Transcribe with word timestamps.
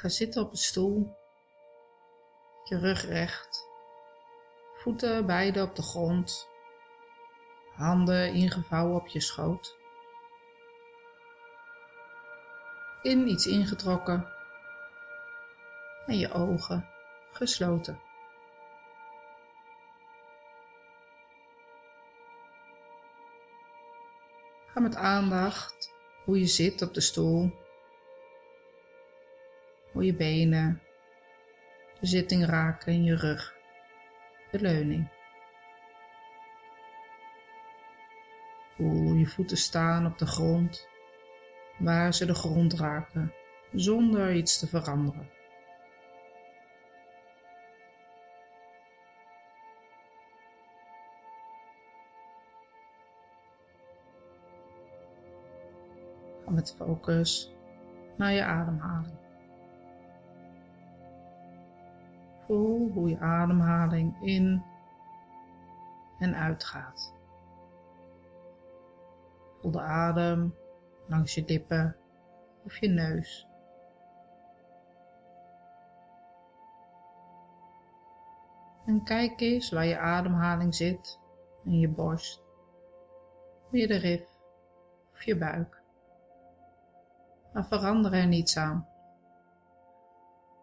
Ga 0.00 0.08
zitten 0.08 0.42
op 0.42 0.50
een 0.50 0.56
stoel. 0.56 1.16
Je 2.64 2.78
rug 2.78 3.06
recht. 3.06 3.66
Voeten 4.74 5.26
beide 5.26 5.62
op 5.62 5.76
de 5.76 5.82
grond. 5.82 6.48
Handen 7.74 8.32
ingevouwen 8.32 8.96
op 8.96 9.06
je 9.06 9.20
schoot. 9.20 9.76
In 13.02 13.28
iets 13.28 13.46
ingetrokken. 13.46 14.28
En 16.06 16.18
je 16.18 16.32
ogen 16.32 16.88
gesloten. 17.32 18.00
Ga 24.66 24.80
met 24.80 24.96
aandacht 24.96 25.92
hoe 26.24 26.38
je 26.38 26.46
zit 26.46 26.82
op 26.82 26.94
de 26.94 27.00
stoel. 27.00 27.68
Hoe 30.00 30.08
je 30.08 30.16
benen 30.16 30.80
de 32.00 32.06
zitting 32.06 32.46
raken 32.46 32.92
in 32.92 33.04
je 33.04 33.16
rug, 33.16 33.54
de 34.50 34.60
leuning. 34.60 35.08
Voel 38.76 39.14
je 39.14 39.26
voeten 39.26 39.56
staan 39.56 40.06
op 40.06 40.18
de 40.18 40.26
grond, 40.26 40.88
waar 41.78 42.14
ze 42.14 42.26
de 42.26 42.34
grond 42.34 42.74
raken, 42.74 43.34
zonder 43.72 44.34
iets 44.34 44.58
te 44.58 44.66
veranderen. 44.66 45.30
met 56.46 56.74
focus 56.78 57.52
naar 58.16 58.32
je 58.32 58.44
ademhaling. 58.44 59.29
Voel 62.46 62.90
hoe 62.92 63.08
je 63.08 63.18
ademhaling 63.18 64.16
in 64.20 64.62
en 66.18 66.34
uitgaat. 66.34 67.14
Voel 69.60 69.70
de 69.70 69.80
adem 69.80 70.54
langs 71.06 71.34
je 71.34 71.44
lippen 71.46 71.96
of 72.64 72.76
je 72.76 72.88
neus. 72.88 73.48
En 78.86 79.04
kijk 79.04 79.40
eens 79.40 79.70
waar 79.70 79.86
je 79.86 79.98
ademhaling 79.98 80.74
zit 80.74 81.18
in 81.64 81.78
je 81.78 81.88
borst, 81.88 82.42
middenrif 83.70 84.28
of 85.12 85.22
je 85.22 85.36
buik 85.36 85.80
maar 87.52 87.66
verander 87.66 88.12
er 88.12 88.26
niets 88.26 88.56
aan. 88.56 88.88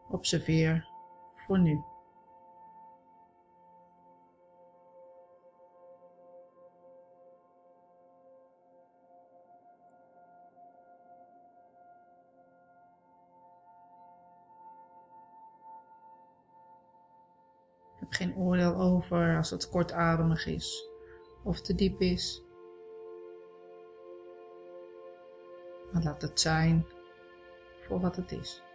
Observeer 0.10 0.88
voor 1.48 1.60
nu. 1.60 1.84
heb 18.00 18.12
geen 18.12 18.36
oordeel 18.36 18.76
over 18.76 19.38
als 19.38 19.50
het 19.50 19.70
kortademig 19.70 20.46
is 20.46 20.90
of 21.44 21.62
te 21.62 21.76
diep 21.76 22.02
is. 22.02 22.46
maar 25.92 26.04
laat 26.04 26.22
het 26.22 26.40
zijn 26.40 26.86
voor 27.82 28.00
wat 28.00 28.16
het 28.16 28.32
is. 28.32 28.67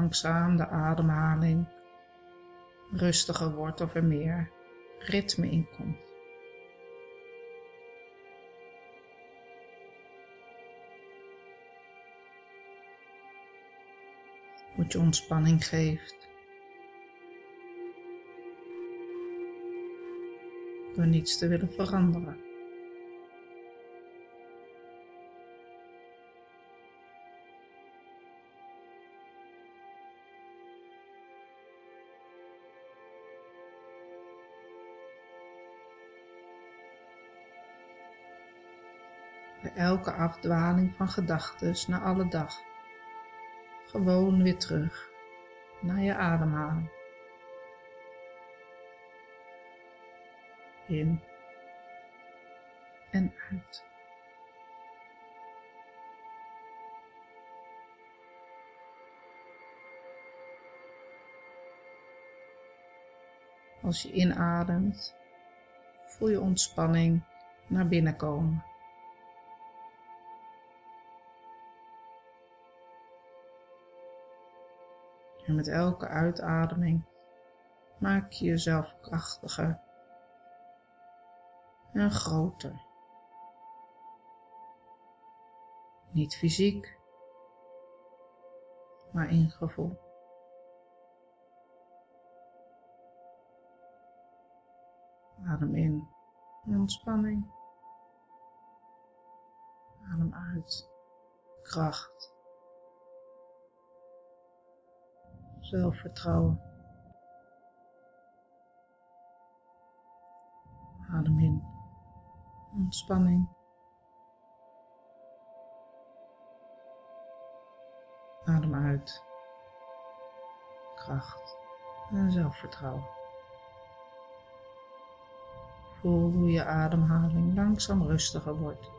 Langzaam 0.00 0.56
de 0.56 0.68
ademhaling 0.68 1.68
rustiger 2.90 3.54
wordt 3.54 3.80
of 3.80 3.94
er 3.94 4.04
meer 4.04 4.50
ritme 4.98 5.50
in 5.50 5.68
komt. 5.76 6.08
wat 14.76 14.92
je 14.92 14.98
ontspanning 14.98 15.66
geeft. 15.66 16.28
Door 20.94 21.06
niets 21.06 21.38
te 21.38 21.48
willen 21.48 21.72
veranderen. 21.72 22.49
Elke 39.80 40.12
afdwaling 40.12 40.94
van 40.96 41.08
gedachten 41.08 41.74
naar 41.86 42.02
alle 42.02 42.28
dag 42.28 42.54
gewoon 43.86 44.42
weer 44.42 44.58
terug 44.58 45.10
naar 45.80 46.00
je 46.00 46.14
ademhaling. 46.14 46.90
In 50.86 51.20
en 53.10 53.34
uit. 53.50 53.84
Als 63.82 64.02
je 64.02 64.12
inademt, 64.12 65.14
voel 66.06 66.28
je 66.28 66.40
ontspanning 66.40 67.22
naar 67.66 67.88
binnen 67.88 68.16
komen. 68.16 68.69
En 75.50 75.56
met 75.56 75.68
elke 75.68 76.06
uitademing 76.08 77.04
maak 77.98 78.30
je 78.30 78.44
jezelf 78.44 78.94
krachtiger 79.00 79.80
en 81.92 82.10
groter. 82.10 82.82
Niet 86.10 86.36
fysiek, 86.36 86.98
maar 89.12 89.30
in 89.30 89.50
gevoel. 89.50 89.98
Adem 95.46 95.74
in, 95.74 96.08
ontspanning. 96.66 97.50
Adem 100.12 100.34
uit, 100.34 100.90
kracht. 101.62 102.29
Zelfvertrouwen. 105.70 106.60
Adem 111.12 111.38
in, 111.38 111.62
ontspanning. 112.76 113.48
Adem 118.44 118.74
uit, 118.74 119.22
kracht 120.94 121.56
en 122.10 122.32
zelfvertrouwen. 122.32 123.04
Voel 126.00 126.32
hoe 126.32 126.50
je 126.50 126.64
ademhaling 126.64 127.54
langzaam 127.54 128.02
rustiger 128.02 128.56
wordt 128.56 128.90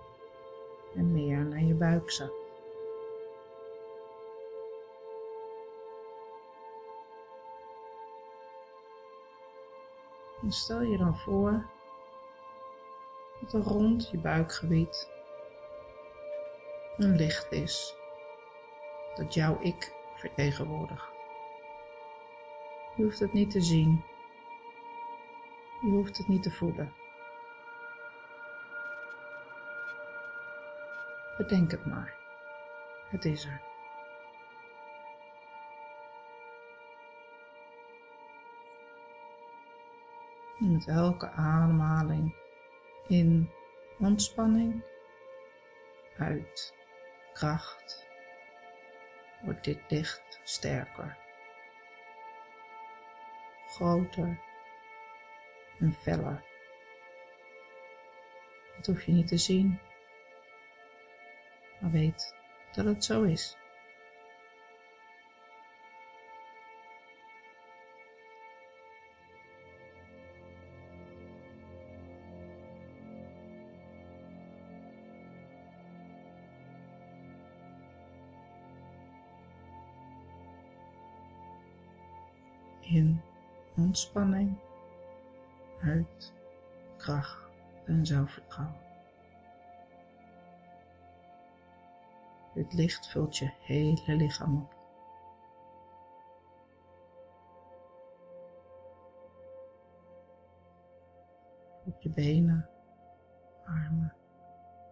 en 0.95 1.11
meer 1.11 1.45
naar 1.45 1.63
je 1.63 1.73
buik 1.73 2.11
zakt. 2.11 2.40
En 10.41 10.51
stel 10.51 10.81
je 10.81 10.97
dan 10.97 11.17
voor 11.17 11.69
dat 13.41 13.53
er 13.53 13.61
rond 13.61 14.09
je 14.09 14.17
buikgebied 14.17 15.09
een 16.97 17.15
licht 17.15 17.51
is 17.51 17.95
dat 19.15 19.33
jouw 19.33 19.57
ik 19.61 19.93
vertegenwoordigt. 20.15 21.09
Je 22.95 23.03
hoeft 23.03 23.19
het 23.19 23.33
niet 23.33 23.51
te 23.51 23.61
zien. 23.61 24.03
Je 25.81 25.87
hoeft 25.87 26.17
het 26.17 26.27
niet 26.27 26.43
te 26.43 26.51
voelen. 26.51 26.93
Bedenk 31.37 31.71
het 31.71 31.85
maar. 31.85 32.15
Het 33.09 33.25
is 33.25 33.45
er. 33.45 33.70
Met 40.61 40.87
elke 40.87 41.29
ademhaling 41.29 42.33
in 43.07 43.49
ontspanning, 43.99 44.83
uit 46.17 46.73
kracht, 47.33 48.07
wordt 49.43 49.63
dit 49.63 49.79
licht 49.87 50.39
sterker, 50.43 51.17
groter 53.67 54.37
en 55.79 55.93
feller. 55.93 56.43
Dat 58.75 58.85
hoef 58.85 59.03
je 59.03 59.11
niet 59.11 59.27
te 59.27 59.37
zien, 59.37 59.79
maar 61.79 61.91
weet 61.91 62.33
dat 62.71 62.85
het 62.85 63.03
zo 63.03 63.23
is. 63.23 63.60
In 82.81 83.21
ontspanning, 83.75 84.57
uit 85.81 86.33
kracht 86.97 87.49
en 87.85 88.05
zelfvertrouwen. 88.05 88.89
Dit 92.53 92.73
licht 92.73 93.07
vult 93.07 93.37
je 93.37 93.51
hele 93.61 94.15
lichaam 94.15 94.57
op. 94.57 94.75
Op 101.85 102.01
je 102.01 102.09
benen, 102.09 102.69
armen, 103.65 104.13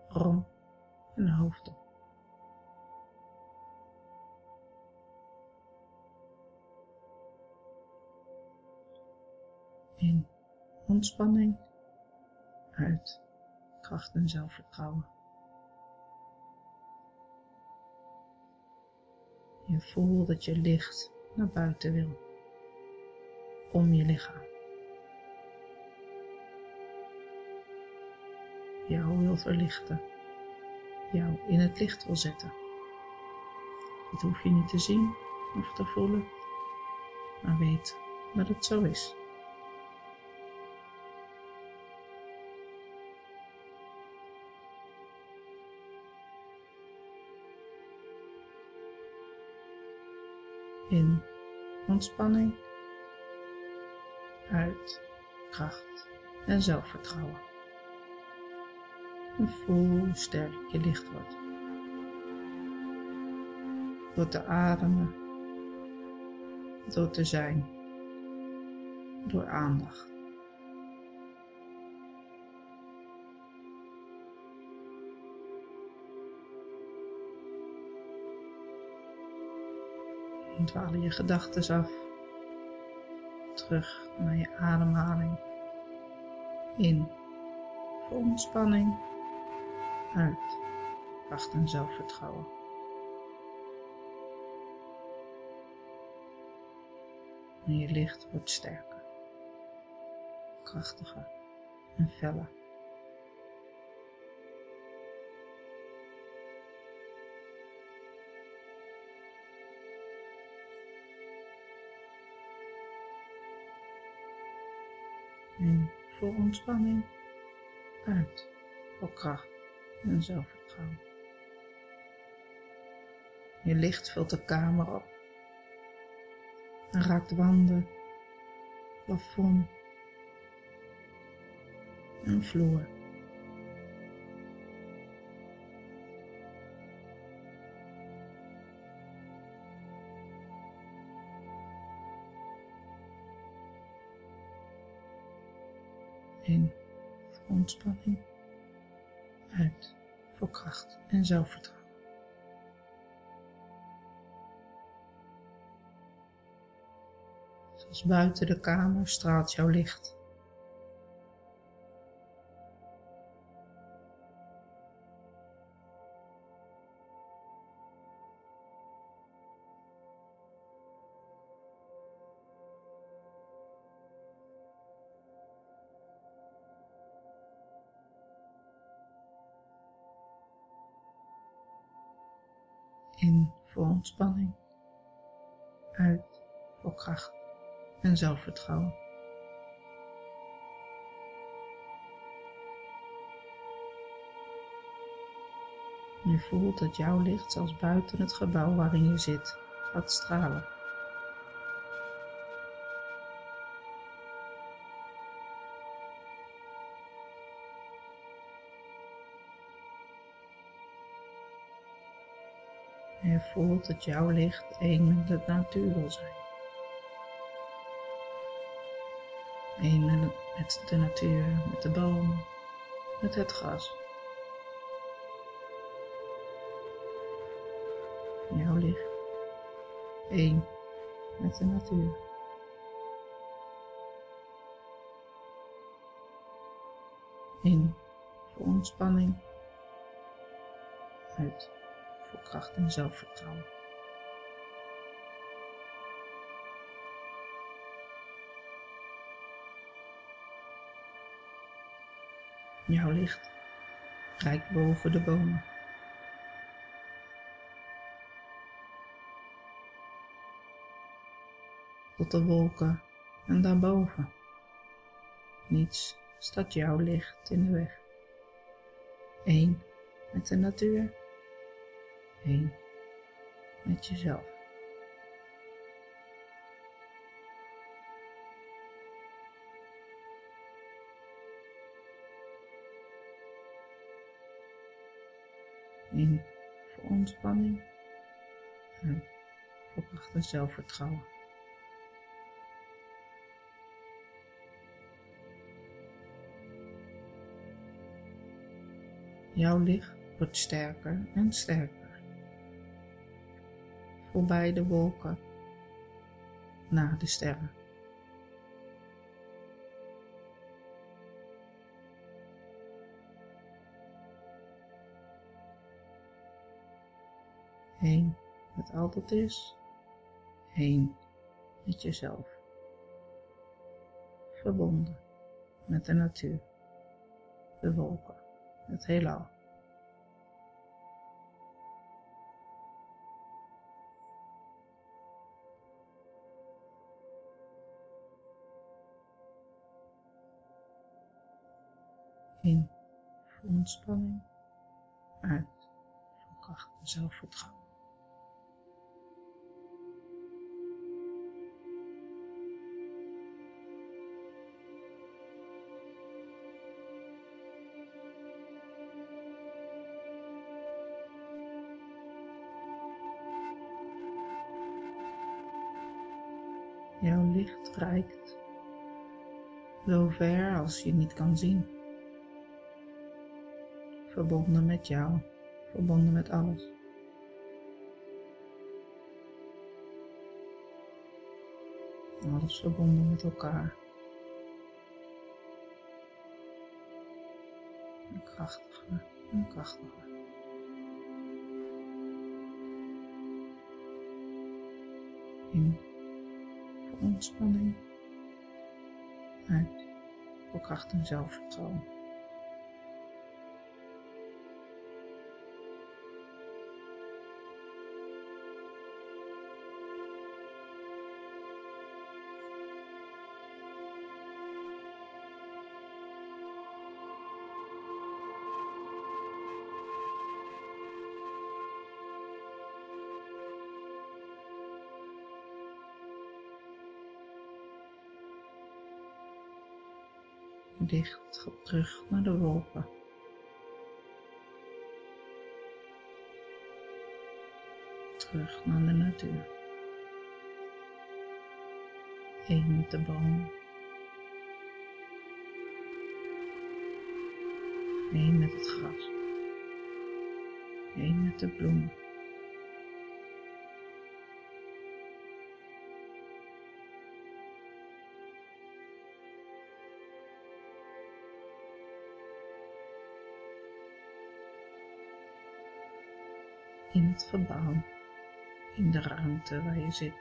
romp 0.07 0.47
en 1.15 1.29
hoofd 1.29 1.67
op. 1.67 1.78
in 9.99 10.27
ontspanning, 10.87 11.57
uit 12.71 13.21
kracht 13.81 14.15
en 14.15 14.29
zelfvertrouwen. 14.29 15.05
Je 19.65 19.81
voelt 19.81 20.27
dat 20.27 20.45
je 20.45 20.57
licht 20.57 21.11
naar 21.35 21.47
buiten 21.47 21.93
wil, 21.93 22.17
om 23.71 23.93
je 23.93 24.05
lichaam. 24.05 24.47
Jou 28.87 29.17
wil 29.17 29.37
verlichten, 29.37 30.01
jou 31.11 31.39
in 31.47 31.59
het 31.59 31.79
licht 31.79 32.05
wil 32.05 32.15
zetten. 32.15 32.53
Dat 34.11 34.21
hoef 34.21 34.43
je 34.43 34.49
niet 34.49 34.67
te 34.67 34.79
zien 34.79 35.15
of 35.55 35.73
te 35.73 35.85
voelen, 35.85 36.27
maar 37.43 37.57
weet 37.57 37.97
dat 38.33 38.47
het 38.47 38.65
zo 38.65 38.81
is. 38.81 39.15
In 50.89 51.21
ontspanning, 51.87 52.55
uit 54.51 55.01
kracht 55.51 56.09
en 56.45 56.61
zelfvertrouwen. 56.61 57.37
En 59.37 59.49
voel 59.49 59.87
hoe 59.87 60.09
sterk 60.13 60.53
je 60.71 60.79
licht 60.79 61.11
wordt. 61.11 61.37
Door 64.15 64.27
te 64.27 64.45
ademen, 64.45 65.13
door 66.93 67.09
te 67.09 67.23
zijn, 67.23 67.65
door 69.27 69.47
aandacht. 69.47 70.08
Dwalen 80.65 81.01
je 81.01 81.11
gedachten 81.11 81.75
af. 81.77 81.91
Terug 83.53 84.09
naar 84.17 84.35
je 84.35 84.57
ademhaling. 84.57 85.39
In 86.77 87.07
voor 88.07 88.17
ontspanning. 88.17 88.97
Uit 90.15 90.57
kracht 91.29 91.53
en 91.53 91.67
zelfvertrouwen. 91.67 92.45
En 97.65 97.77
je 97.77 97.89
licht 97.89 98.27
wordt 98.31 98.49
sterker, 98.49 99.03
krachtiger 100.63 101.27
en 101.97 102.09
feller. 102.09 102.58
En 115.59 115.91
voor 116.19 116.35
ontspanning 116.35 117.05
uit 118.05 118.49
voor 118.99 119.13
kracht 119.13 119.47
en 120.03 120.23
zelfvertrouwen. 120.23 120.99
Je 123.63 123.75
licht 123.75 124.11
vult 124.11 124.29
de 124.29 124.45
kamer 124.45 124.93
op 124.93 125.05
en 126.91 127.03
raakt 127.03 127.31
wanden, 127.31 127.87
plafond 129.05 129.67
en 132.25 132.43
vloer. 132.43 132.98
In 146.49 146.71
voor 147.31 147.55
ontspanning, 147.55 148.19
uit 149.57 149.95
voor 150.35 150.49
kracht 150.49 150.99
en 151.07 151.25
zelfvertrouwen. 151.25 151.87
Zoals 157.75 158.03
buiten 158.03 158.47
de 158.47 158.59
kamer 158.59 159.07
straalt 159.07 159.53
jouw 159.53 159.67
licht. 159.67 160.18
Ontspanning, 183.99 184.53
uit 185.93 186.41
voor 186.81 186.93
kracht 186.93 187.31
en 188.01 188.17
zelfvertrouwen. 188.17 188.93
Je 196.23 196.39
voelt 196.39 196.79
dat 196.79 196.95
jouw 196.95 197.21
licht 197.21 197.51
zelfs 197.51 197.77
buiten 197.77 198.19
het 198.19 198.33
gebouw 198.33 198.75
waarin 198.75 199.03
je 199.03 199.17
zit 199.17 199.57
gaat 199.91 200.11
stralen. 200.11 200.78
Voelt 213.59 213.87
dat 213.87 214.03
jouw 214.03 214.29
licht 214.29 214.77
één 214.79 215.15
met 215.15 215.27
de 215.27 215.39
natuur 215.47 215.93
wil 215.93 216.11
zijn. 216.11 216.33
Eén 219.81 220.05
met 220.57 220.81
de 220.89 220.97
natuur, 220.97 221.45
met 221.71 221.81
de 221.81 221.89
bomen, 221.89 222.45
met 223.21 223.35
het 223.35 223.51
gras. 223.51 223.93
Jouw 228.55 228.75
licht 228.75 229.07
één 230.29 230.65
met 231.39 231.57
de 231.57 231.65
natuur. 231.65 232.15
In 237.63 237.95
voor 238.55 238.65
ontspanning. 238.65 239.35
Uit 241.37 241.78
voor 242.29 242.39
kracht 242.41 242.73
en 242.75 242.91
zelfvertrouwen. 242.91 243.65
Jouw 252.85 253.11
licht 253.11 253.49
reikt 254.37 254.69
boven 254.69 255.11
de 255.11 255.19
bomen. 255.19 255.63
Tot 262.17 262.31
de 262.31 262.43
wolken 262.43 263.01
en 263.47 263.61
daarboven. 263.61 264.33
Niets 265.67 266.17
staat 266.39 266.73
jouw 266.73 266.97
licht 266.97 267.49
in 267.49 267.65
de 267.65 267.71
weg. 267.71 267.97
Eén 269.45 269.81
met 270.33 270.47
de 270.47 270.55
natuur. 270.55 271.18
Eén 272.45 272.73
met 273.83 274.07
jezelf. 274.07 274.57
In 286.11 286.41
voor 286.95 287.09
ontspanning 287.09 287.83
en 289.01 289.23
voor 289.93 290.03
kracht 290.03 290.33
en 290.33 290.43
zelfvertrouwen. 290.43 291.23
Jouw 299.53 299.77
licht 299.79 300.13
wordt 300.37 300.57
sterker 300.57 301.27
en 301.35 301.51
sterker. 301.51 301.98
Voorbij 304.31 304.73
de 304.73 304.87
wolken, 304.87 305.39
naar 306.89 307.17
de 307.17 307.25
sterren. 307.25 307.71
Heen 317.97 318.35
met 318.75 318.93
al 318.93 319.09
is, 319.25 319.75
heen 320.67 321.15
met 321.83 322.01
jezelf. 322.01 322.57
Verbonden 324.53 325.17
met 325.85 326.05
de 326.05 326.13
natuur, 326.13 326.59
de 327.81 327.93
wolken 327.93 328.39
het 328.89 329.05
heelal. 329.05 329.47
In 342.61 342.89
voor 343.47 343.69
ontspanning, 343.69 344.41
uit 345.41 345.89
voor 346.37 346.59
kracht 346.59 346.89
en 346.99 347.07
zelfvertrouwen. 347.07 347.87
Jouw 367.21 367.51
licht 367.51 367.95
reikt 367.95 368.57
zo 370.07 370.29
ver 370.29 370.79
als 370.79 371.01
je 371.01 371.13
niet 371.13 371.33
kan 371.33 371.57
zien. 371.57 371.98
Verbonden 374.39 374.85
met 374.85 375.07
jou, 375.07 375.39
verbonden 375.91 376.33
met 376.33 376.49
alles. 376.49 376.89
Alles 382.53 382.79
verbonden 382.79 383.29
met 383.29 383.43
elkaar. 383.43 383.95
En 388.33 388.43
krachtiger 388.43 389.25
en 389.51 389.67
krachtiger. 389.67 390.27
In 395.71 395.97
ontspanning 397.21 397.95
uit 399.67 400.07
voor 400.71 400.79
kracht 400.79 401.11
en 401.11 401.25
zelfvertrouwen. 401.25 402.18
Gaat 431.07 431.85
terug 431.85 432.23
naar 432.29 432.43
de 432.43 432.57
wolken. 432.57 433.07
Terug 438.37 438.85
naar 438.85 439.05
de 439.05 439.11
natuur. 439.11 439.67
Heen 442.65 442.97
met 442.97 443.11
de 443.11 443.19
bomen. 443.19 443.71
Heen 448.31 448.59
met 448.59 448.73
het 448.73 448.87
gras. 448.87 449.29
Heen 451.13 451.43
met 451.43 451.59
de 451.59 451.67
bloemen. 451.67 452.18
In 467.19 467.31
het 467.31 467.43
gebouw, 467.43 467.93
in 468.95 469.11
de 469.11 469.21
ruimte 469.21 469.83
waar 469.83 469.99
je 469.99 470.11
zit. 470.11 470.33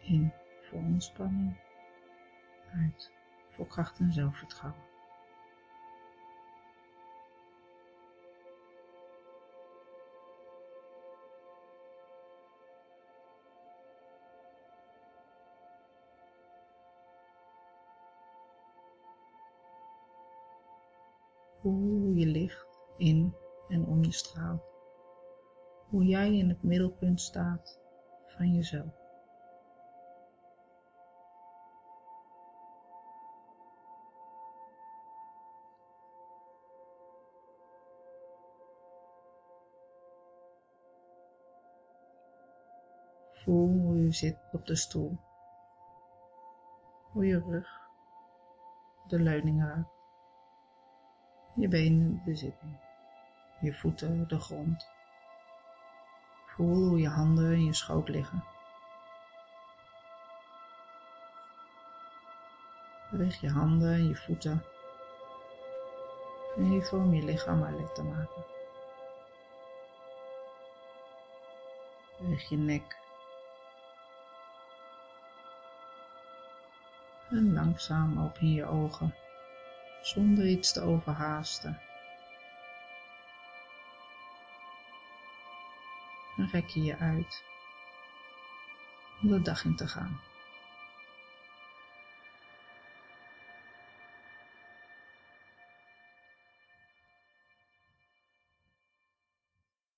In 0.00 0.32
voor 0.60 0.78
ontspanning, 0.78 1.56
uit 2.74 3.19
voor 3.60 3.68
kracht 3.68 3.98
en 3.98 4.12
zelfvertrouwen. 4.12 4.82
Hoe 21.60 22.14
je 22.14 22.26
licht 22.26 22.78
in 22.96 23.34
en 23.68 23.84
om 23.86 24.04
je 24.04 24.12
straalt. 24.12 24.62
Hoe 25.88 26.04
jij 26.04 26.34
in 26.34 26.48
het 26.48 26.62
middelpunt 26.62 27.20
staat 27.20 27.80
van 28.26 28.54
jezelf. 28.54 28.99
Voel 43.44 43.68
hoe 43.68 44.04
je 44.04 44.12
zit 44.12 44.38
op 44.52 44.66
de 44.66 44.76
stoel. 44.76 45.18
Hoe 47.12 47.26
je 47.26 47.38
rug 47.38 47.80
de 49.06 49.18
leuning 49.18 49.62
raakt. 49.62 49.88
Je 51.54 51.68
benen 51.68 52.22
de 52.24 52.36
zitting. 52.36 52.76
Je 53.60 53.74
voeten 53.74 54.28
de 54.28 54.40
grond. 54.40 54.88
Voel 56.46 56.88
hoe 56.88 56.98
je 56.98 57.08
handen 57.08 57.52
in 57.52 57.64
je 57.64 57.74
schoot 57.74 58.08
liggen. 58.08 58.44
Beweeg 63.10 63.40
je 63.40 63.50
handen 63.50 63.92
en 63.92 64.08
je 64.08 64.16
voeten. 64.16 64.64
Even 66.56 66.98
om 66.98 67.14
je 67.14 67.22
lichaam 67.22 67.64
alert 67.64 67.94
te 67.94 68.02
maken. 68.02 68.44
Beweeg 72.18 72.48
je 72.48 72.56
nek. 72.56 72.99
En 77.30 77.52
langzaam 77.52 78.18
open 78.18 78.52
je 78.52 78.66
ogen, 78.66 79.14
zonder 80.00 80.48
iets 80.48 80.72
te 80.72 80.80
overhaasten. 80.80 81.78
En 86.36 86.48
rek 86.48 86.68
je 86.68 86.82
je 86.82 86.96
uit 86.96 87.42
om 89.22 89.28
de 89.28 89.42
dag 89.42 89.64
in 89.64 89.76
te 89.76 89.88
gaan. 89.88 90.29